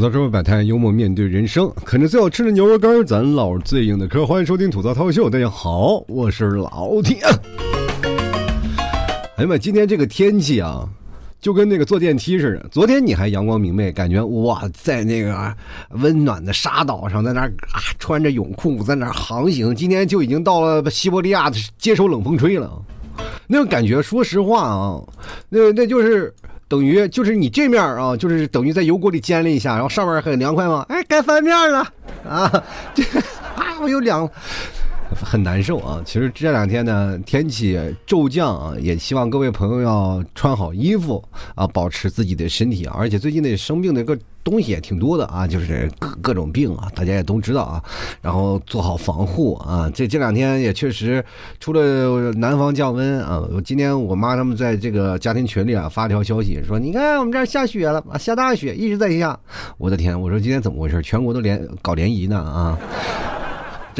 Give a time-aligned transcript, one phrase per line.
[0.00, 1.70] 吐槽社会百态，幽默面对人生。
[1.84, 4.24] 啃着最好吃的牛肉干，咱唠最硬的嗑。
[4.24, 7.18] 欢迎收听吐槽涛秀，大家好，我是老铁。
[9.36, 10.88] 哎呀妈，今天这个天气啊，
[11.38, 12.66] 就跟那个坐电梯似的。
[12.70, 15.54] 昨天你还阳光明媚，感觉哇，在那个
[15.90, 19.74] 温暖的沙岛上，在那啊穿着泳裤在那航行。
[19.74, 22.72] 今天就已经到了西伯利亚的接受冷风吹了，
[23.46, 24.98] 那种感觉，说实话啊，
[25.50, 26.34] 那那就是。
[26.70, 30.86] 等于就是你这面啊，就是等于在油锅里煎了一下，然后上面很凉快吗？
[30.88, 31.80] 哎，该翻面了
[32.24, 32.64] 啊！
[32.94, 33.02] 这
[33.56, 34.30] 啊，我有两。
[35.12, 36.00] 很难受啊！
[36.06, 41.20] 其实这两天呢，天气骤降啊，也希望各位朋友要穿好衣服
[41.56, 42.94] 啊，保持自己的身体啊。
[42.96, 47.82] 而且最近的生病的个东西也挺多的啊，就是各各种病啊，大家也都知道啊。
[48.20, 49.90] 然后做好防护啊。
[49.94, 51.24] 这这两天也确实
[51.58, 59.38] 除了南方降温啊，今天我妈他们在这个家庭群里啊发条消息说，你看我们这儿下雪了啊，下大雪一直在下。
[59.78, 61.00] 我的天，我说今天怎么回事？
[61.02, 62.78] 全国都联搞联谊呢啊！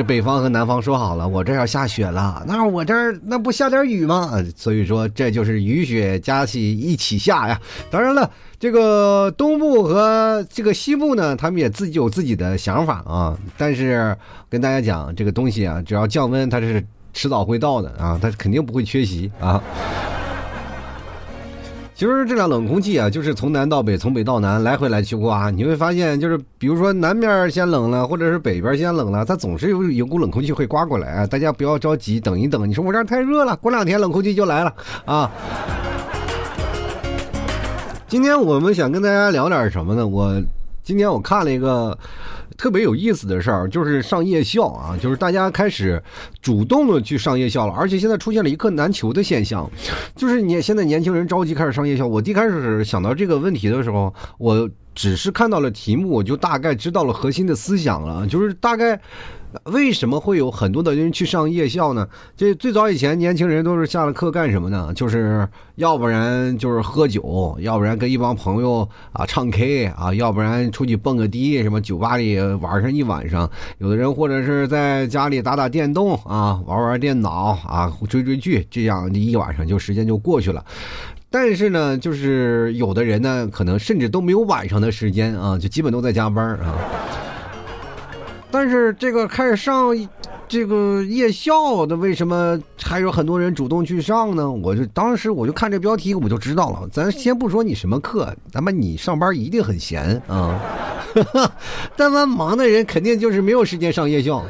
[0.02, 4.42] 北方和南方说好了，我这要下雪了，那我这儿那不下点雨吗？
[4.56, 7.60] 所以说这就是雨雪加起一起下呀。
[7.90, 13.36] 当然了，这个东部和这个西部呢，他们也自己有自己的想法啊。
[13.56, 14.16] 但是
[14.48, 19.62] 跟大家讲，这个东西啊，只要降温，它是迟早会到的啊，它肯定不会缺席啊。
[22.00, 25.50] 其实这辆冷空气啊，就是从南到北，从北到南来回来去刮。
[25.50, 31.26] 你会发现，就是比如说南边先冷了，或者是北边先冷了，它总是有有股冷空气会刮过来啊。
[31.26, 32.66] 大家不要着急，等一等。
[32.66, 35.30] 你说我这儿太热了，过两天冷空气就来了 啊。
[38.08, 40.06] 今天我们想跟大家聊点什么呢？
[40.06, 40.42] 我
[40.82, 41.98] 今天我看了一个。
[42.60, 46.00] 特别有意思的事儿就是上夜校啊，就是大家开始
[46.42, 49.68] 主动的去上夜校了，而且现在出现了一课难求的现象，
[50.14, 52.06] 就是你现在年轻人着急开始上夜校。
[52.06, 59.00] 我一开始想到这个问题的时候，我只是看到了题目，我就大概知道了核心的思想了，就是大概。
[59.64, 62.08] 为什么会有很多的人去上夜校呢？
[62.36, 64.92] 这最早以前，年轻人都是下了课干什么呢？
[64.94, 65.46] 就是
[65.76, 73.50] 要不然就是喝酒，要不然跟一帮朋友啊唱 K 啊，要不然出去蹦个迪，什么酒吧里玩上一晚上。
[73.78, 80.64] 有的人或者是在家里打打电动啊，玩玩电脑啊，追追剧，这样一晚上就时间就过去了。
[81.32, 86.74] 但是呢，就是有的人呢，可能甚至都没有晚上的时间啊，就基本都在加班啊。
[88.50, 89.94] 但是这个开始上
[90.48, 94.50] 这个夜校的，为什么还有很多人主动去上呢？
[94.50, 96.88] 我就当时我就看这标题，我就知道了。
[96.92, 100.60] 咱先不说你什么课，咱们你上班一定很闲啊。
[101.96, 104.44] 但凡忙的人，肯定就是没有时间上夜校。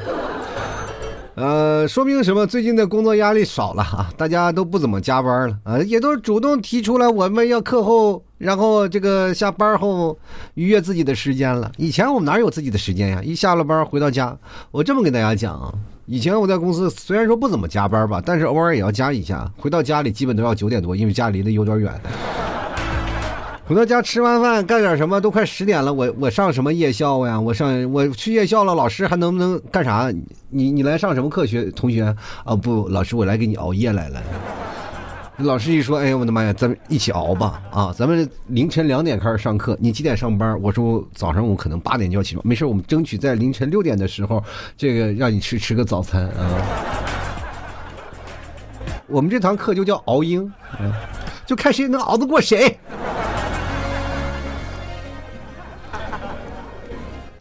[1.35, 2.47] 呃，说明什么？
[2.47, 10.19] 最近的工作压力少了啊，大家都不怎么加班了啊，也都主动提出来我们要课后，然后这个下班后
[10.55, 11.71] 愉悦自己的时间了。
[11.79, 13.23] 以前我们哪有自己的时间呀？
[13.23, 14.37] 一下了班回到家，
[14.71, 15.73] 我这么跟大家讲啊，
[16.07, 19.51] 以前我在公司虽然说不怎么加班吧，但是偶尔也要加一下。
[19.57, 22.01] 回到家里基本都要九点多，因为家离得有点远。
[23.71, 27.41] 回到家吃完饭干点什么都快十点了，我我上什么夜校呀？
[27.41, 30.13] 我上我去夜校了，老师还能不能干啥？
[30.49, 32.03] 你你来上什么课学同学？
[32.45, 34.21] 啊不，老师我来给你熬夜来了。
[35.37, 37.95] 老师一说，哎呀我的妈呀，咱们一起熬吧啊！
[37.97, 40.61] 咱们凌晨两点开始上课，你几点上班？
[40.61, 44.43] 我说早上我可能八点就要起床，没事，我们争取在凌晨六点的时候，
[44.77, 46.59] 这个让你吃吃个早餐啊。
[49.07, 50.91] 我们这堂课就叫熬鹰，啊
[51.47, 52.77] 就看谁能熬得过谁。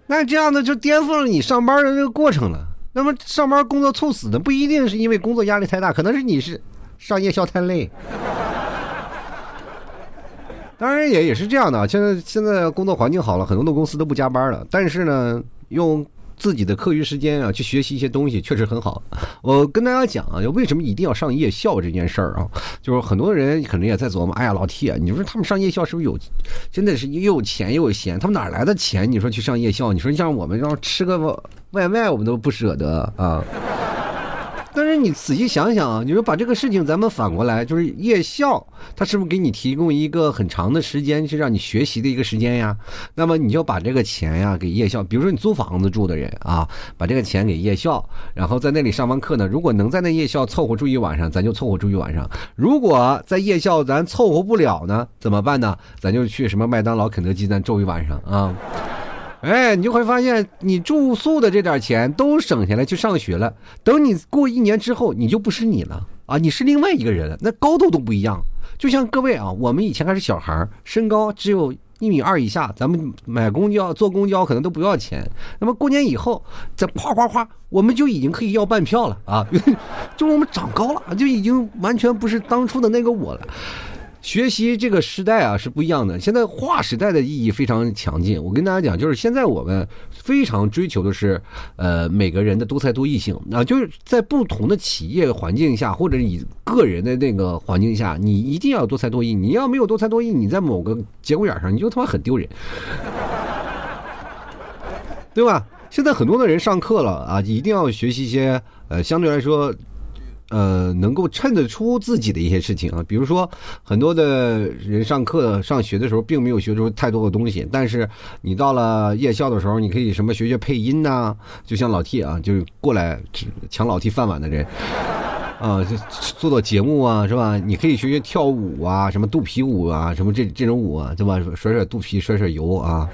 [0.09, 2.65] 那这样的就颠覆了你上班的这个过程了。
[2.93, 6.59] 那么上班工作猝死的不一定是因为工作压力太大，可能是你是
[6.97, 7.87] 上夜校太累。
[10.79, 14.65] 当然也也是这样的，现在现在工作环境好了，很多的公司都不加班了。
[14.71, 16.03] 但是呢，用。
[16.39, 19.03] 自己的课余时间啊，去学习一些东西确实很好。
[19.43, 22.47] 我跟大家讲啊，为什么一定要上夜校这件事儿啊？
[22.81, 26.17] 就是很多人可能也在琢磨，哎呀，老铁，你说他们上夜校是不是有，
[26.71, 28.17] 真的是又有钱又有闲？
[28.17, 29.11] 他们哪来的钱？
[29.11, 29.91] 你说去上夜校？
[29.91, 33.43] 你说像我们要吃个外卖，我们都不舍得啊。
[34.81, 38.65] 但是你仔细想想啊，你说把这个事情咱们反过来，就是夜校，
[38.95, 42.73] 他是不是给你提供一个很长的时间，是让你学习的一个时间呀？
[43.13, 46.65] 那么你就把这个钱呀给夜校，比如说你租房子住的人啊，
[46.95, 48.01] 把这个钱给夜校，
[48.33, 52.23] 然后在那里上完课呢，如果能在那夜校凑合住一晚上，咱就凑合住一晚上；
[52.55, 55.77] 如果在夜校咱凑合不了呢，怎么办呢？
[55.99, 58.55] 咱就去什么麦当劳、肯德基，咱住一晚上啊。
[59.41, 63.53] 哎，你就会发现，你住宿的这点钱都省下来去上学了。
[63.83, 68.41] 等你过一年之后，你就不是你了啊，你是另外一个人了，那高度都不一样。
[68.77, 75.25] 就像各位啊，我们以前还是小孩身高只有一米二以下，咱们买公交坐公交可能都不要钱。
[75.59, 76.43] 那么过年以后，
[76.75, 79.45] 再哗哗哗，我们就已经可以要半票了啊！
[80.15, 83.47] 就我们长高了，就已经完全不是当初的那个我了。
[84.21, 88.41] 学习这个时代啊是不一样的，现在划时代的意义非常强劲。
[88.43, 91.41] 我跟大家讲，就是现在我们非常追求的是，
[91.77, 99.33] 呃，每个人的多才多艺性啊，就是在不同的企业环境下，或者你个人的那个环境下，你一定要多才多艺。
[99.33, 102.47] 你要没有多才多艺，你在某个节骨眼上，你就他妈很丢人，
[105.33, 105.65] 对吧？
[105.89, 109.73] 现在很多的人上课了啊，一定要学习一些呃，相对来说。
[110.49, 113.49] 呃，能够衬得出自己的一些事情啊，比如说
[113.83, 118.09] 很多的人上课上学的时候，并没有学出太多的东西，但是
[118.41, 121.35] 你到了夜校的时候，你可以什么学学配音呐，
[121.65, 123.19] 就像老 T 啊，就是过来
[123.69, 124.65] 抢老 T 饭碗的人
[125.59, 125.95] 啊，就
[126.39, 127.57] 做做节目啊，是吧？
[127.57, 131.39] 你可以学学跳舞啊，什么肚皮舞啊，什么这这种舞啊，对吧？
[131.55, 133.07] 甩甩肚皮，甩甩油啊。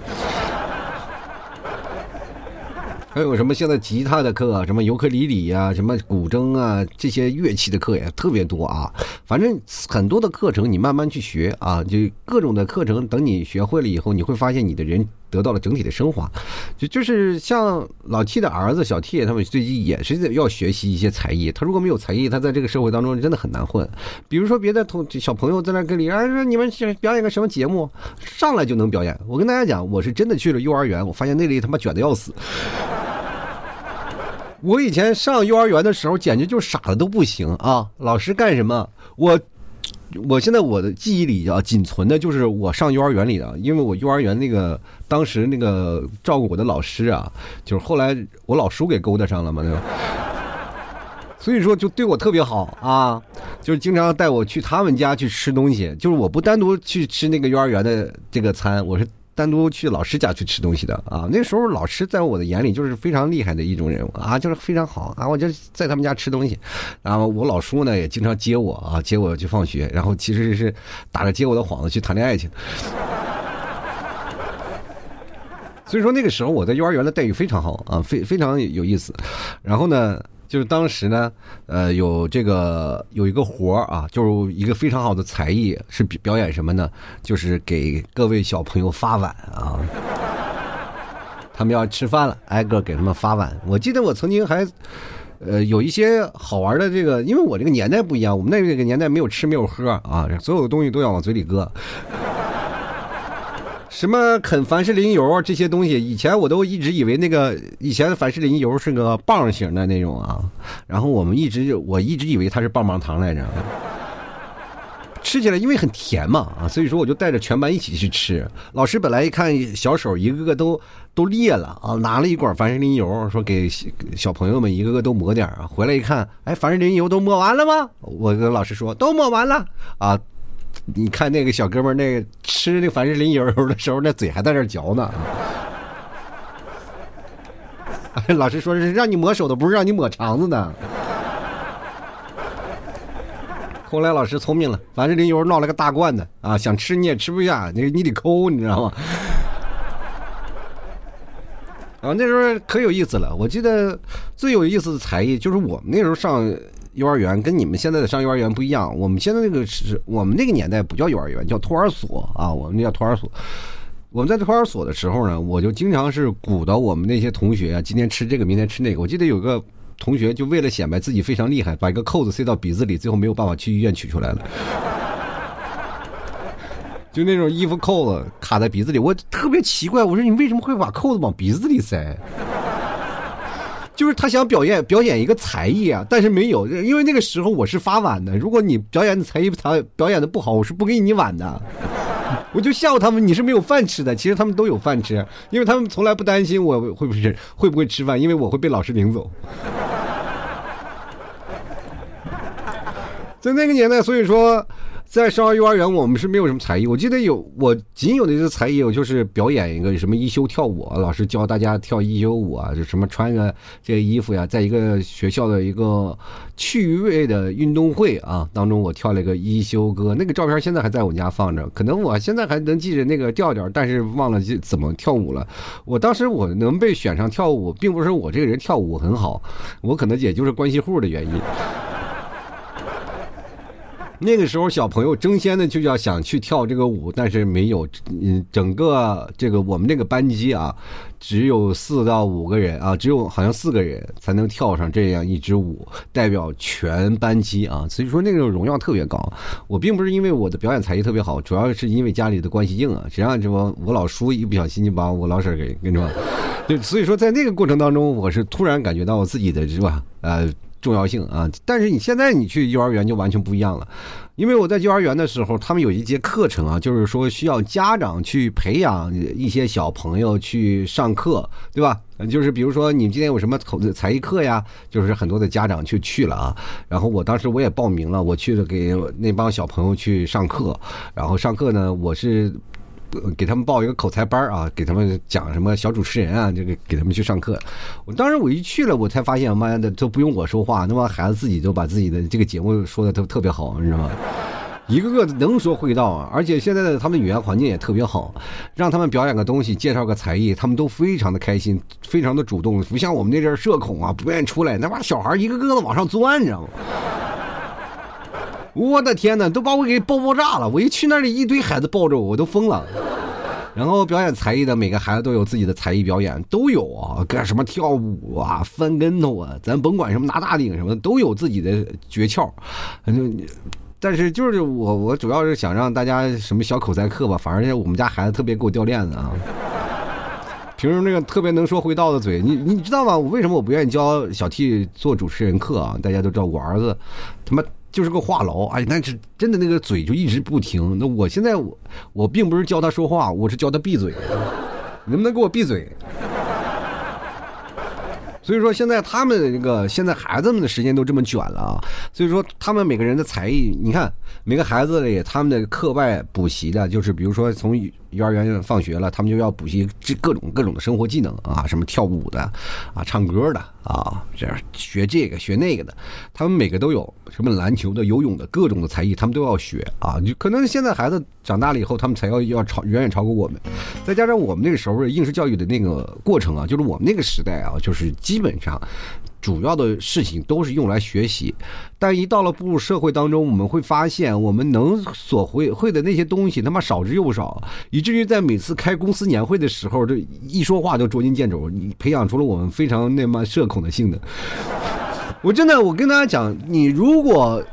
[3.15, 8.93] 还有什么现在吉他的课，什么尤克里里呀，什么古筝啊，这些乐器的课也特别多啊。
[9.25, 9.57] 反正
[9.87, 16.29] 很多的课程你慢慢去学啊，就各种的课程，等你学会了以后，你会发现你的人得到了整体的升华。
[16.77, 21.53] 就就是像老 T 的儿子小 T 他们最近也是要学习一些才艺。
[21.53, 23.89] 他如果没有才艺，他在这个社会当中真的很难混。
[24.27, 27.89] 比如说别的同小朋友在那跟里啊说你们想表演个什么节目，
[28.19, 29.17] 上来就能表演。
[29.25, 32.33] 我跟大家讲，我是真的去了幼儿园，我发现那里他妈卷的要死。
[34.61, 37.87] 我以前上幼儿园的时候，简直就傻的都不行啊！
[37.97, 38.89] 老师干什么？
[39.15, 39.39] 我，
[40.27, 47.31] 我现在我的记忆里啊，仅存的就是我上幼儿园里的，因为我幼儿园那个当时那个照顾我的老师啊，
[47.63, 49.81] 就是后来我老叔给勾搭上了嘛，对吧？
[51.37, 53.21] 所以说就对我特别好啊，
[53.61, 59.05] 就是经常带我去他们家去吃东西，就是我不单独去吃那个幼儿园的这个餐，我是。
[59.35, 66.57] 单独去老师家去吃东西的啊，那时候老师在我的眼里就是非常厉害的一种人物啊，就是非常好啊，我就在他们家吃东西，
[67.03, 70.73] 然后我老叔呢也经常接我啊，接我去放学，然后其实是
[71.11, 72.49] 打着接我的幌子去谈恋爱去。
[75.85, 79.13] 所以说那个时候我在幼儿园的待遇非常好啊，非非常有意思，
[79.61, 80.23] 然后呢。
[80.47, 81.31] 就是当时呢，
[81.65, 86.89] 呃，有这个有一个活儿啊，就是一个非常好的才艺，是表演什么呢？
[87.21, 89.79] 就是给各位小朋友发碗啊。
[91.57, 93.57] 他们要吃饭了，挨个给他们发碗。
[93.65, 94.67] 我记得我曾经还，
[95.39, 101.71] 呃，有一些好玩的这个，因为我这个年代不一样，我们那个年代没有吃没有喝啊，所有的东西都要往嘴里搁。
[103.95, 110.43] 什么啃凡士林油这些东西，以前我都一直以为那个以前凡士林油是个棒型的那种啊，
[110.85, 113.47] 然后我们一直我一直以为它是棒棒糖来着，
[115.23, 118.45] 吃起来因为很甜嘛啊，所以说我就带着全班一起去吃。
[118.73, 120.77] 老师本来一看小手一个个都
[121.13, 123.69] 都裂了啊，拿了一管凡士林油，说给
[124.13, 125.65] 小朋友们一个个都抹点啊。
[125.71, 127.89] 回来一看，哎，凡士林油都抹完了吗？
[128.01, 129.65] 我跟老师说都抹完了
[129.99, 130.19] 啊。
[130.83, 135.11] 你看那个小哥们那个吃那凡士林油的时候，那嘴还在那嚼呢。
[138.37, 140.73] 老师说是让你抹手的，不是让你抹肠子的。
[143.85, 148.93] 后来老师聪明了，凡士林油闹了个大罐子啊，想吃你也吃不下，你你得抠，你知道吗？
[152.01, 153.35] 啊，那时候可有意思了。
[153.35, 153.97] 我记得
[154.35, 156.55] 最有意思的才艺就是我们那时候上。
[156.95, 163.29] 幼儿园跟你们现在的上幼儿园不一样，我们现在那个是我们那个年代不叫幼儿园，叫托儿所啊，我们那叫托儿所。
[164.11, 169.01] 我们在托儿所的时候呢，我就经常是鼓捣我们那些同学啊，今天吃这个，明天吃那个。
[169.01, 169.61] 我记得有个
[169.99, 174.41] 同学就为了显摆自己非常厉害，把一个扣子塞到鼻子里，最后没有办法去医院取出来了。
[177.11, 182.17] 就那种衣服扣子卡在鼻子里，我特别奇怪，我说你为什么会把扣子往鼻子里塞？
[183.95, 188.37] 就是他想表演表演一个才艺啊，但是没有，因为那个时候我是发碗的。
[188.37, 191.61] 如果你表演的才艺他表演的不好，我是不给你碗的。
[192.51, 194.15] 我就笑他们，你是没有饭吃的。
[194.15, 199.29] 其实他们都有饭吃，因为他们从来不担心我会不会会不会吃饭，因为我会被老师领走。
[203.39, 204.65] 在那个年代，所以说。
[205.07, 206.85] 在上幼儿园，我们是没有什么才艺。
[206.85, 216.17] 我记得有我仅有的一个才艺，我就是表演一个什么一休跳舞，老师教大家跳一休舞啊，就什么穿个这个衣服呀，在一个学校的一个
[216.57, 220.13] 趣味的运动会啊当中，我跳了一个一休歌。
[220.13, 225.47] 那个照片现在还在我家放着，可能我现在还能记着那个调调，但是忘了怎么跳舞了。
[225.85, 229.41] 我当时我能被选上跳舞，并不是我这个人跳舞很好，
[229.81, 231.33] 我可能也就是关系户的原因。
[234.19, 237.87] 那个时候小朋友争先的就要想去跳这个舞，但是没有，
[238.21, 240.75] 嗯，整个这个我们那个班级啊，
[241.19, 249.33] 只有四到五个人啊，只有好像四个人才能跳上这样一支舞，代表全班级啊，所以说那个荣耀特别高。
[249.67, 256.09] 我并不是因为我的表演才艺特别好，主要是因为家里的关系硬啊，谁让这我我老叔一不小心就把我老婶给跟着，
[256.67, 260.49] 对，所以说在那个过程当中，我是突然感觉到我自己的是吧，呃。
[260.85, 261.49] 重要性啊！
[261.65, 263.87] 但是你现在你去幼儿园就完全不一样了，
[264.35, 271.99] 因为我在幼儿园的时候，他们有一节课程啊，就是说需要家长去培养一些小朋友去上课，对吧？
[272.29, 276.55] 就是比如说你今天有什么口才艺课呀，就是很多的家长去去了啊。
[276.87, 280.79] 然后我当时我也报名了，我去了给那帮小朋友去上课，
[281.15, 282.53] 然后上课呢，我是。
[283.37, 287.59] 给他们报一个口才班啊，给他们讲什么小主持人啊，这个给他们去上课。
[288.05, 294.09] 我当时我一去了，我才发现，妈的都不用我说话，那帮孩子自己都把自己的这个节目说的都特别好，你知道吗？
[294.87, 298.31] 一个个能说会道啊，而且现在的他们语言环境也特别好，
[298.75, 306.67] 让他们表演个东西，介绍个才艺，他们都非常的开心，非常的主动，不像我们那阵社恐啊，不愿意出来，那帮小孩一个个的往上钻，你知道吗？
[308.75, 310.67] 我的天哪，都把我给爆爆炸了！
[310.67, 312.85] 我一去那里，一堆孩子抱着我，我都疯了。
[313.73, 322.49] 然后表演才艺的每个孩子都有自己的才艺表演，都有啊，干什么跳舞啊、翻跟头啊，咱甭管什么拿大顶什么的，都有自己的诀窍。
[323.05, 323.37] 正，
[323.99, 329.31] 但是就是我，我主要是想让大家什么小口才课吧，反正我们家孩子特别给我掉链子啊。
[330.75, 333.17] 平时那个特别能说会道的嘴，你你知道吗？
[333.17, 335.97] 我为什么我不愿意教小 T 做主持人课啊？
[336.03, 336.97] 大家都知道我儿子，
[337.45, 337.63] 他妈。
[337.95, 340.99] 就是个话痨，哎，那是真的，那个嘴就一直不停。
[340.99, 341.79] 那我现在我
[342.11, 344.13] 我并不是教他说话，我是教他闭嘴，
[345.05, 345.89] 能不能给我闭嘴？
[348.41, 351.79] 所以说现在他们这个现在孩子们的时间都这么卷了啊，
[352.11, 354.11] 所以说他们每个人的才艺，你看
[354.43, 357.73] 每个孩子里他们的课外补习的，就是比如说从。
[358.15, 362.39] 幼儿园放学了，他们就要补习这各种各种的生活技能啊，什么跳舞的，
[362.93, 365.95] 啊，唱歌的啊，这样学这个学那个的，
[366.33, 370.19] 他们每个都有什么篮球的、游泳的各种的才艺，他们都要学啊。
[370.19, 373.59] 就可能现在孩子长大了以后，他们才要要超远远超过我们。
[374.05, 378.81] 再加上我们那个时候应试教育的那个过程啊，就是我们那个时代啊，就是基本上。
[379.45, 381.53] 主要的事情都是用来学习，
[381.99, 387.61] 但一到了步入社会当中，我们会发现我们能所会会的那些东西他妈少之又少，
[387.91, 394.19] 以至于在每次开公司年会的时候，这一说话就捉襟见肘，你培养出了我们非常那么社恐的性的。
[395.43, 397.63] 我真的，我跟大家讲，你如果。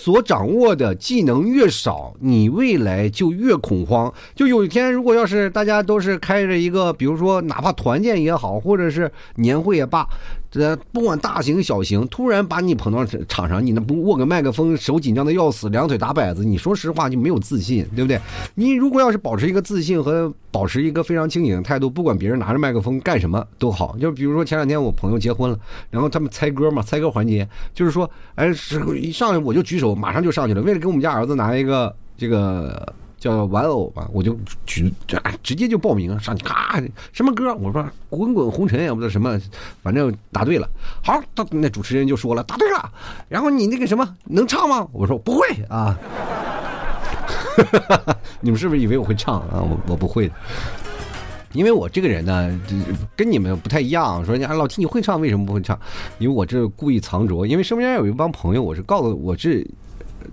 [0.00, 4.10] 所掌握的技能越少，你未来就越恐慌。
[4.34, 10.08] 就有一天，如果要是大家都是开着一个，比如说哪怕团建也好，或者是年会也罢，
[10.50, 18.18] 这不管大型小型，突然把你捧到场上，你那不握个麦克风，手紧张的要死，两腿打摆子，你说实话就没有自信，对不对？
[18.54, 23.96] 你如果要是保持一个自信和保持一个非常清醒的态度，不管别人拿着麦克风干什么都好。
[23.98, 25.58] 就比如说前两天我朋友结婚了，
[25.90, 29.94] 然后他们猜歌嘛，猜歌环节就是说，哎，是一上来我就举手。
[29.94, 34.92] 马上就上去了，为了给我们家儿子拿一个这个叫玩偶吧，我就举
[35.42, 37.54] 直接就报名上去，咔，什么歌？
[37.56, 39.38] 我说滚滚红尘，也不知道什么，
[39.82, 40.68] 反正答对了。
[41.02, 42.90] 好，那主持人就说了，答对了。
[43.28, 44.88] 然后你那个什么能唱吗？
[44.92, 45.98] 我说不会啊。
[48.40, 49.62] 你们是不是以为我会唱啊？
[49.62, 50.34] 我我不会的，
[51.52, 52.60] 因为我这个人呢，
[53.16, 54.24] 跟你们不太一样。
[54.24, 55.78] 说你啊，老提你会唱，为什么不会唱？
[56.18, 59.66] 因为我这故意藏拙，因为身边有一帮朋友，我是告诉我是。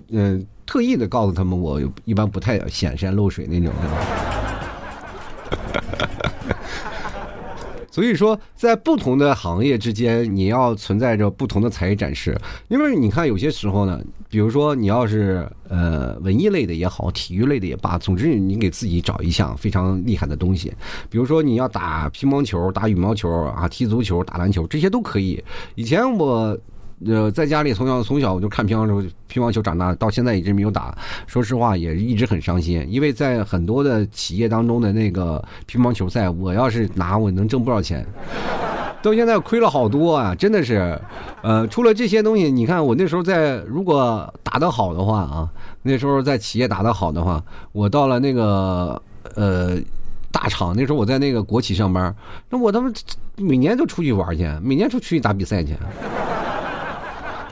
[0.10, 3.72] 嗯，特意的告诉他们，我一般不太显山露水那种。
[7.90, 12.38] 所以说，在不同的行业之间，你要存在着不同的才艺展示。
[12.68, 20.74] 因为你看，有些时候呢，比如说你要是呃文艺类的也好，体育类的也罢，总之你给自己找一项非常厉害的东西。
[21.10, 25.44] 比如说你要打乒乓球、打羽毛球啊，踢足球、打篮球，这些都可以。
[25.76, 26.58] 以前我。
[27.06, 30.98] 呃，在家里从小从小我就看乒乓球，乒乓球长大，到现在一直没有打。
[31.28, 38.04] 说实话，也一直很伤心，因为在很多的企业当中的那个乒乓球赛，我要是拿，我能挣不少钱。
[39.02, 41.00] 到现在亏了好多啊，真的是。
[41.42, 45.50] 呃，除了这些东西，你看我那时候在，如果打得好的话啊，
[45.84, 49.02] 那时候在企业打得好的话，我到了那个
[49.36, 49.78] 呃
[50.32, 52.14] 大厂，那时候我在那个国企上班，
[52.50, 52.92] 那我他妈
[53.38, 55.76] 每年都出去玩去，每年出去打比赛去。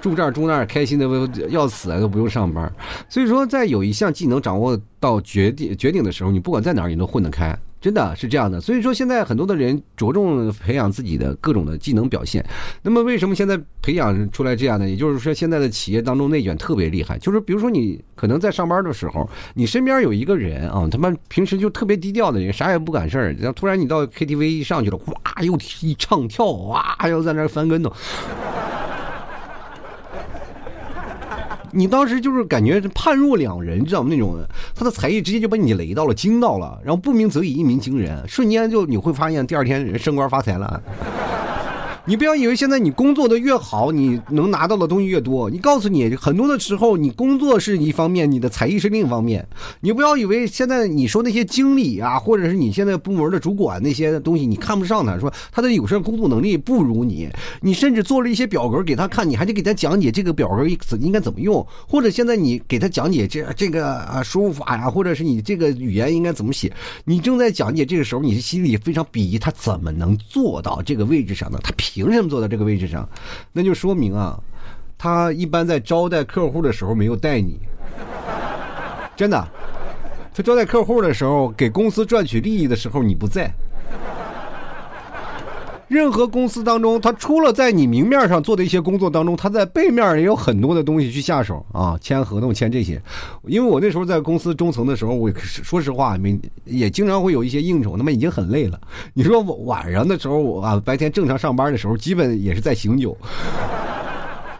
[0.01, 1.07] 住这儿住那儿，开心的
[1.49, 2.71] 要死都不用上班。
[3.09, 7.57] 所以说，在有一项技能掌握到绝顶绝顶的时候，你不管在哪儿，你都混得开。
[7.81, 12.43] 真的是这样的，所以说现在很多的人着重培养自己的各种的技能表现。
[12.81, 14.89] 那么为什么现在培养出来这样的？
[14.89, 17.17] 也就是说，现在的企业当中内卷特别厉害。
[17.19, 23.33] 就是比如说，你可能在上班的时候，你身边有一个人啊，他妈平时就特别低调的人，啥也不管事儿。
[23.33, 27.93] 然后突然你到 KTV 一上去了，哇，又一唱跳，哇，又在那翻跟头。
[31.75, 34.07] 你当时就是感觉判若两人，你知道吗？
[34.09, 34.37] 那种
[34.73, 40.81] 他的才艺直接就把你雷到了，惊到了，然后不鸣则已，一鸣惊人，瞬间就你会发现第二天人升官发财了。
[42.07, 45.49] 你不要以为现在你工作的越好，你能拿到的东西越多。
[45.49, 49.43] 你告诉你，很多的时候你工作是一方面，你的才艺是另一方面。
[49.79, 57.27] 你不要以为现在你说那些经理啊，或者是你现在部门的主管那些东西，你看不上他，说他的有些工作能力不如你，
[57.61, 60.63] 你甚至做了一些表格给他看，你还得给他讲解这个表格
[60.99, 66.71] 应该怎么用，或者现在你给他讲解这这个啊输入法呀，或者是你这个语言应该怎么写，
[67.03, 71.59] 你正在讲解这个时候，你心里非常鄙夷他怎么能做到这个位置上呢？
[71.63, 73.07] 他凭凭什么坐在这个位置上？
[73.53, 74.37] 那就说明啊，
[74.97, 77.57] 他一般在招待客户的时候没有带你，
[79.15, 79.47] 真的。
[80.33, 83.49] 他招待客户的时候，给公司赚取利益的时候，你不在。
[85.87, 92.99] 任何公司当中，他除了在你明面上做的一些工作当中，他在背面也有很多的东西去下手啊，签合同、签这些。
[93.45, 98.79] 因为我那时候在公司中层的时候，我说实话，没也经常会有一些应酬，那么已经很累了。
[99.13, 103.15] 你说我晚上的时候，我啊白天正常上班的时候，基本也是在醒酒。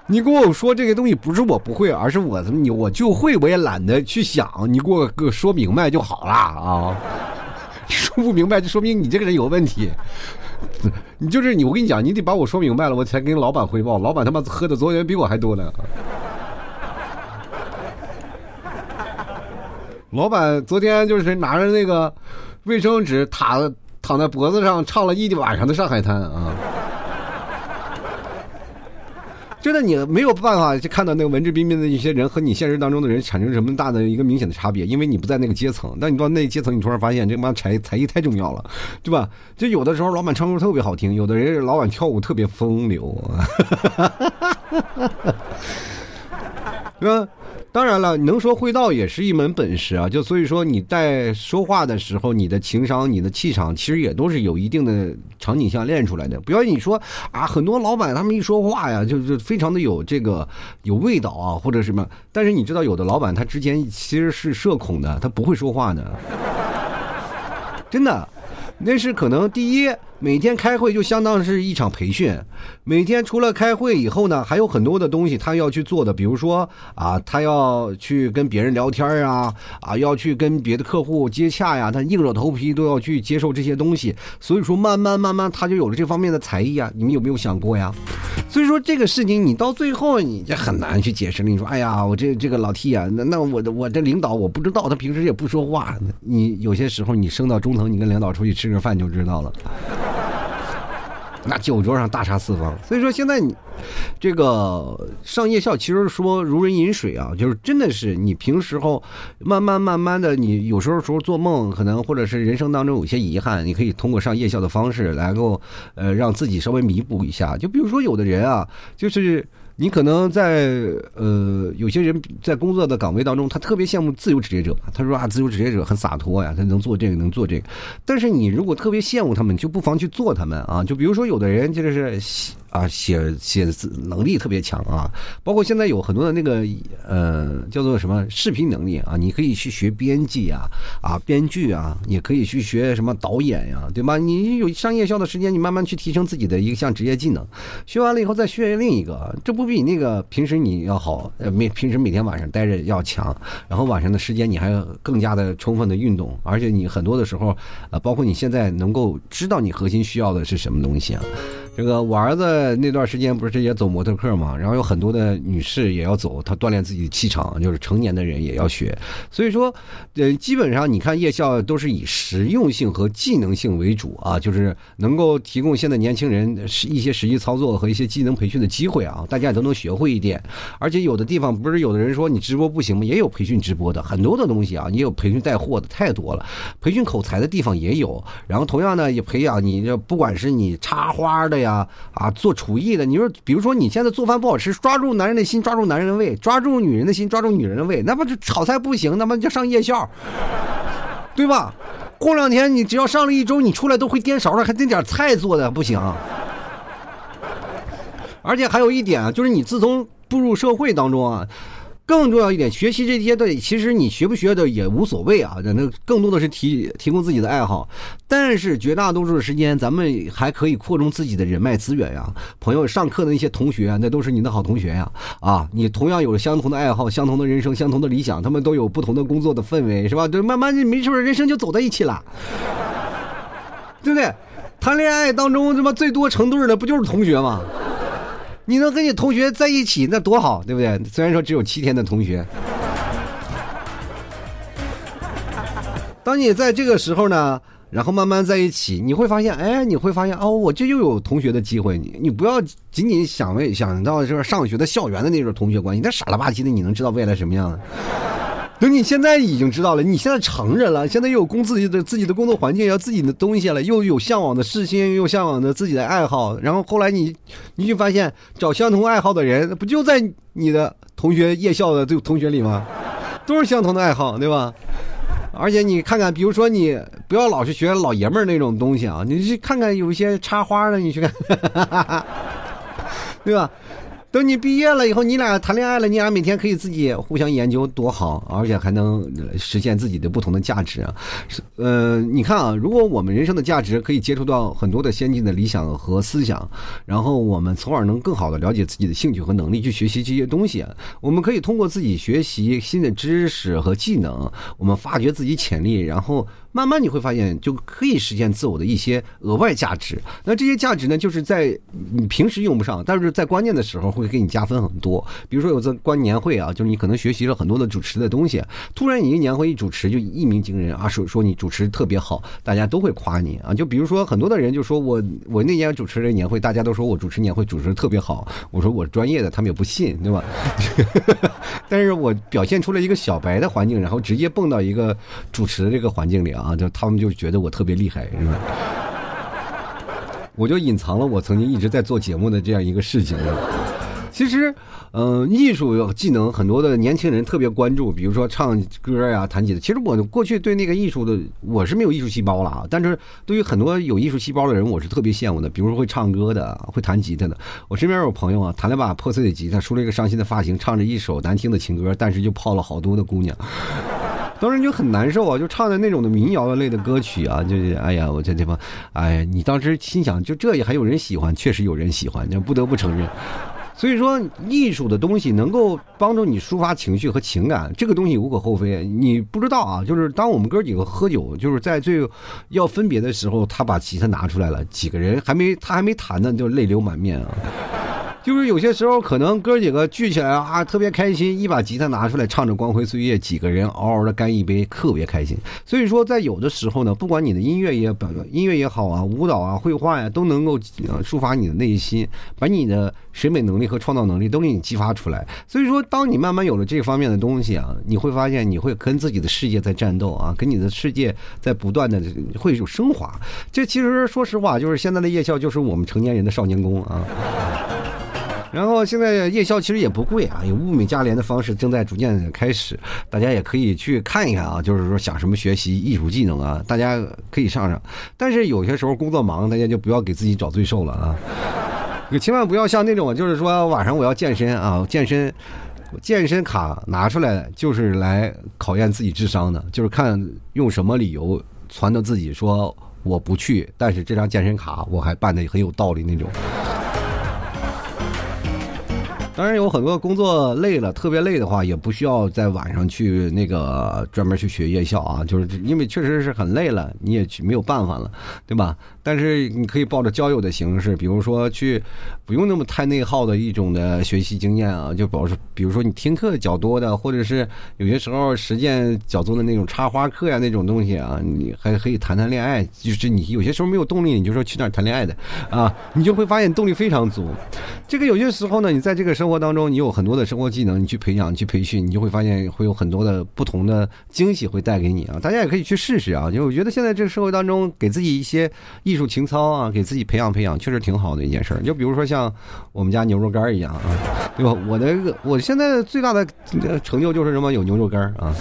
[0.08, 4.48] 你跟我说这个东西不是我不会，而是我你我就会，我也懒得去想。
[4.70, 6.96] 你给我个说明白就好了啊！
[7.90, 9.90] 说不明白就说明你这个人有问题。
[11.18, 13.98] 你就是你，我跟你讲，你得把我说明白了，我才跟老板汇报。
[14.00, 15.72] 老板他妈喝的昨天比我还多呢。
[20.12, 22.14] 老板昨天就是拿着那个
[22.64, 26.54] 卫生纸躺躺在脖子上，唱了一晚上的《上海滩》啊。
[29.66, 35.98] 真的，你没有办法去看到那个文质彬彬的一些人和你现实当中的人产生什么大的一个明显的差别，因为你不在那个阶层。
[36.00, 38.64] 但你到那阶层，你突然发现这妈才才艺太重要了，
[39.02, 39.28] 对吧？
[39.58, 43.20] 就有的时候老板唱歌特别好听，有的人老板跳舞特别风流，
[47.00, 47.28] 是吧？
[47.76, 50.08] 当然了，能说会道也是一门本事啊。
[50.08, 56.40] 就所以说，你在说话的时候，你的情商、你的气场，其实也都是有一定的场景下练出来的。
[56.40, 56.96] 不要你说
[57.32, 60.48] 啊，很多老板他们一说话呀，就是非常的有这个
[60.84, 62.08] 有味道啊，或者什么。
[62.32, 66.18] 但是你知道，有的老板他之前其实是社恐的，他不会说话的，
[67.90, 68.26] 真的，
[68.78, 69.90] 那是可能第一。
[70.26, 72.36] 每天开会就相当是一场培训，
[72.84, 87.94] 每天除了开会以后呢，还有很多的东西他要去做的，比如说啊，他要去跟别人聊天啊， 啊，要去跟别的客户接洽呀，他硬着头皮都要去接受这些东西，所以说慢慢慢慢他就有了这方面的才艺啊，你们有没有想过呀？
[88.50, 91.50] 所以说这个事情你到最后你就很难去解释了。
[91.50, 99.54] 你说哎呀，我这这个老 T 啊，那那我的我这领导我不知道，他平时也不说话，你有些时候你升到中层，你跟领导出去吃个饭就知道了。
[101.48, 103.56] 那酒桌上大杀四方，所以说现在你
[104.20, 109.02] 这个上夜校，其实说如人饮水啊，就是真的是你平时候
[109.40, 115.62] 慢慢慢慢的，你有时候时候做梦，可能或者是人生当中有些遗憾，你可以通过上夜校的方式来够
[115.94, 117.56] 呃让自己稍微弥补一下。
[117.56, 119.48] 就比如说有的人啊，就是。
[119.76, 124.76] 你可能在呃，有些人在工作的岗位当中，他特别羡慕自由职业者。
[124.94, 127.68] 他说啊，自由职业者很洒脱呀，他能做这个，能做这个。
[128.06, 130.84] 但是你如果特别羡慕他们，就不妨去做他们啊。
[130.84, 132.20] 就比如说，有的人就是。
[132.76, 135.10] 啊，写写字能力特别强啊，
[135.46, 136.62] 包括现在有很多的那个
[137.08, 140.68] 呃，叫做什么视频能力啊，你可以去学编辑啊，
[141.02, 144.18] 啊，编剧啊，也可以去学什么导演呀，对吧？
[144.18, 147.48] 你有上夜校的时间，你慢慢去提升自己的一项职业技能，
[147.86, 151.32] 学完了以后再学另一个，这不比那个平时你要好？
[151.38, 153.36] 呃，每平时每天晚上待着要强，
[153.68, 157.56] 然后晚上的时间你还要更加的充分的运动，而且你很多的时候，
[157.90, 161.24] 呃，包括你现在能够知道你核心需要的是什么东西啊。
[161.76, 168.98] 这个我儿子那段时间不是也走模特课嘛，然后有很多的女士也要走，她锻炼自己的气场，就是成年的人也要学。
[169.30, 169.76] 所以说，
[170.14, 176.58] 呃，基本上你看夜校都是以实用性和技能性为主啊，就是能够提供现在年轻人
[176.88, 180.42] 一些实际操作和一些技能培训的机会啊，大家也都能学会一点。
[180.80, 183.04] 而且有的地方不是有的人说你直播不行吗？
[183.04, 186.46] 也有培训直播的，很多的东西啊，也有培训带货的，太多了。
[186.80, 191.65] 培训口才的地方也有，然后同样呢，也培养你这不管是你插花的呀。
[191.66, 200.08] 呀啊，做厨艺的，你说，比如说你现在做饭不好吃，抓住男人的心，抓住男人的胃，抓住女人的心，抓住女人的胃，那不就炒菜不行，那么就上夜校，
[201.36, 201.74] 对吧？
[202.18, 206.00] 过两天你只要上了一周，你出来都会颠勺了，还那点菜做的不行。
[208.42, 211.46] 而且还有一点啊，就是你自从步入社会当中啊。
[212.06, 215.58] 更重要一点，学习这些的，其实你学不学的也无所谓啊。
[215.64, 217.90] 那更多的是提提供自己的爱好，
[218.28, 222.32] 但是绝大多数的时间，咱们还可以扩充自己的人脉资源呀。
[222.60, 225.12] 朋友上课的那些同学，那都是你的好同学呀。
[225.40, 230.28] 啊，你同样有了相同的爱好、相同的人生、相同的理想，他们都有不同的工作的氛围，是吧？
[230.28, 232.24] 就慢慢没事人生就走在一起了，
[234.04, 234.32] 对不对？
[234.80, 237.62] 谈恋爱当中，他妈最多成对的不就是同学吗？
[238.66, 241.00] 你能跟你同学在一起，那多好，对不对？
[241.12, 242.44] 虽然说只有七天的同学，
[246.24, 251.96] 当你在这个时候呢，然后慢慢在一起，你会发现，哎，你会发现，哦，我这又有同学的机会。
[251.98, 252.60] 你你不要
[252.92, 257.80] 仅仅想为想到就是上学的校园的那种同学关系，那傻了吧唧的，你能知道未来什么样？
[258.78, 267.34] 等你现在已经知道了，你现在成人了，现在又有工自己的自己的工作环境，要自己的东西了，又有向往的事情，又向往的自己的爱好，然后后来你，
[267.76, 270.22] 你就发现找相同爱好的人，不就在
[270.54, 272.86] 你的同学夜校的这个同学里吗？
[273.46, 274.74] 都是相同的爱好，对吧？
[275.54, 281.32] 而且你看看，比如说你不要老是学老爷们儿那种东西啊，你去看看有一些插花的，你去看，
[283.46, 283.70] 对吧？
[284.36, 289.26] 等你毕业了以后，你俩谈恋爱了，你俩每天可以自己互相研究，多好，而且还能
[289.58, 291.16] 实现自己的不同的价值啊！
[291.78, 296.70] 呃，你看啊，如果我们人生的价值可以接触到很多的先进的理想和思想，
[297.06, 300.86] 然后我们从而能更好的了解自己的兴趣和能力去学习这些东西，
[301.22, 306.46] 我们可以通过自己学习新的知识和技能，我们发掘自己潜力，然后。
[306.76, 310.22] 慢慢你会发现，就可以实现自我的一些额外价值。
[310.44, 311.80] 那这些价值呢，就是在
[312.12, 315.26] 你平时用不上，但是在关键的时候会给你加分很多。
[315.48, 318.62] 比如说有次关年会啊，就是你可能学习了很多的主持的东西，
[318.94, 323.74] 突然你一年会一主持就一鸣惊人啊，说说你主持特别好，大家都会夸你啊。
[323.74, 330.44] 就比如说很多的人就说我我那年主持了年会，大家都说我主持年会主持的特别好，我说我专业的，他们也不信，对吧？
[331.88, 335.16] 但是我表现出了一个小白的环境，然后直接蹦到一个
[335.54, 336.65] 主持的这个环境里啊。
[336.66, 338.60] 啊，就他们就觉得我特别厉害，是吧？
[340.56, 343.38] 我就隐藏了我曾经一直在做节目的这样一个事情。
[344.32, 344.76] 其实，
[345.12, 349.80] 嗯，艺术技能很多的年轻人特别关注，比如说唱歌呀、弹吉他。
[349.80, 352.86] 其实我过去对那个艺术的，我是没有艺术细胞了啊。
[352.90, 355.70] 但是对于很多有艺术细胞的人，我是特别羡慕的。
[355.70, 357.58] 比如说会唱歌的、会弹吉他的。
[357.88, 363.58] 我身边有朋友啊，弹了把破碎的吉他，梳了一个伤心的发型，唱着一首难听的情歌，但是就泡了好多的姑娘。
[364.60, 368.78] 当时就很难受啊，就唱的那种的民谣类的歌曲啊，就是哎呀，我这地方，
[369.14, 373.28] 哎呀，你当时心想，就这也还有人喜欢，确实有人喜欢，就不得不承认。
[373.98, 379.06] 所以说，艺术的东西能够帮助你抒发情绪和情感，这个东西无可厚非。
[379.06, 382.28] 你不知道啊，就是当我们哥几个喝酒，就是在最
[382.70, 387.56] 要分别的时候，他把吉他拿出来了，几个人还没他还没弹呢，就泪流满面啊。
[388.46, 395.58] 就是有些时候，可能哥几个聚起来啊，特别开心，一把吉他拿出来，唱着《光辉岁月》，几个人嗷嗷的干一杯，特别开心。
[395.84, 400.78] 所以说，在有的时候呢，不管你的音乐也表音乐也好啊，舞蹈啊，绘画呀，都能够
[401.24, 402.28] 抒发你的内心，
[402.60, 405.44] 把你的审美能力和创造能力都给你激发出来。
[405.68, 412.22] 所以说，当你慢慢有了这方面的东西啊，你会发现你会跟自己的世界在战斗啊，跟你的世界在不断的
[412.60, 413.34] 会有升华。
[413.72, 417.26] 这其实说实话，就是现在的夜校，就是我们成年人的少年宫啊。
[418.76, 424.82] 然后现在夜宵其实也不贵啊，有物美价廉的方式正在逐渐开始，大家也可以去看一看啊。
[424.82, 428.02] 就是说想什么学习艺术技能啊，大家可以上上。
[428.36, 431.34] 但是有些时候工作忙，大家就不要给自己找罪受了啊。
[432.30, 435.54] 你千万不要像那种，就是说晚上我要健身啊，健身，
[436.22, 440.38] 健身卡拿出来就是来考验自己智商的，就是看
[440.74, 446.50] 用什么理由传到自己说我不去，但是这张健身卡我还办的很有道理那种。
[449.56, 458.30] 当然有很多工作累了，特别累的话，也不需要在晚上去那个专门去学夜校啊，就是因为确实是很累了，你也去没有办法了，
[458.68, 458.98] 对吧？
[459.24, 462.04] 但是你可以抱着交友的形式，比如说去，
[462.46, 475.36] 不用那么太内耗的一种的学习经验啊，就比如说，比如说你听课较多的，或者是有些时候实践较多的那种插花课呀那种东西啊，你还可以谈谈恋爱，就是你有些时候没有动力，你就说去那儿谈恋爱的
[475.70, 477.48] 啊，你就会发现动力非常足。
[478.08, 485.38] 这个有些时候呢，你在这个生生活当中，你有很多的生活技能，你去培养、去培训，你就会发现会有很多的不同的惊喜会带给你啊！
[485.40, 486.50] 大家也可以去试试啊！
[486.50, 488.68] 就我觉得现在这个社会当中，给自己一些
[489.04, 491.84] 艺术情操啊，给自己培养培养，确实挺好的一件事儿。
[491.84, 492.52] 就比如说像
[492.92, 494.02] 我们家牛肉干一样啊，
[494.58, 494.76] 对吧？
[494.88, 496.44] 我的我现在最大的
[497.04, 497.72] 成就就是什么？
[497.72, 498.52] 有牛肉干啊。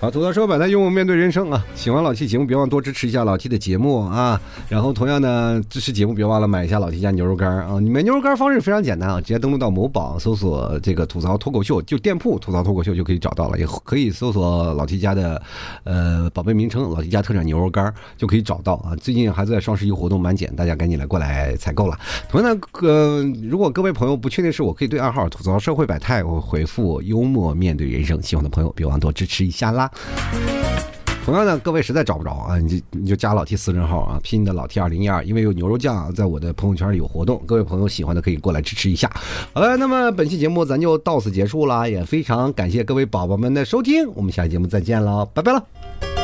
[0.00, 1.66] 好，吐槽社会百态，幽默面对人生啊！
[1.74, 4.40] 喜欢老 T 节目，别忘多支持一下老 T 的节目啊！
[4.68, 7.80] 然后同样呢，支持节目别忘了买一下老 T 家牛肉干啊！
[7.80, 15.42] 你买牛肉干方式非常简单啊，直接登录到某宝搜索这个吐槽脱口秀，就店铺吐槽脱口秀就可以找到了，也可以搜索老 T 家的
[15.82, 18.94] 呃宝贝名称老 T 家特产牛肉干就可以找到啊！
[19.00, 21.98] 最近还在双十一活动满减，大家赶紧来过来采购了。
[22.28, 29.87] 同样呢，呃，如果各位朋友不确定是我可以对暗号吐槽社会百态，我回复幽默面对人生，喜欢的朋友别忘多支持一下啦。
[31.24, 39.10] 同样呢，各位实在找不着啊，你就你就加老 T 私人号啊，拼的老 T 二零一二，因为有牛肉酱在我的朋友圈里有活动，各位朋友喜欢的可以过来支持一下。
[39.52, 46.17] 好了，那么本期节目咱就到此结束了，也非常感谢各位宝宝们的收听，我们下期节目再见了，拜拜了。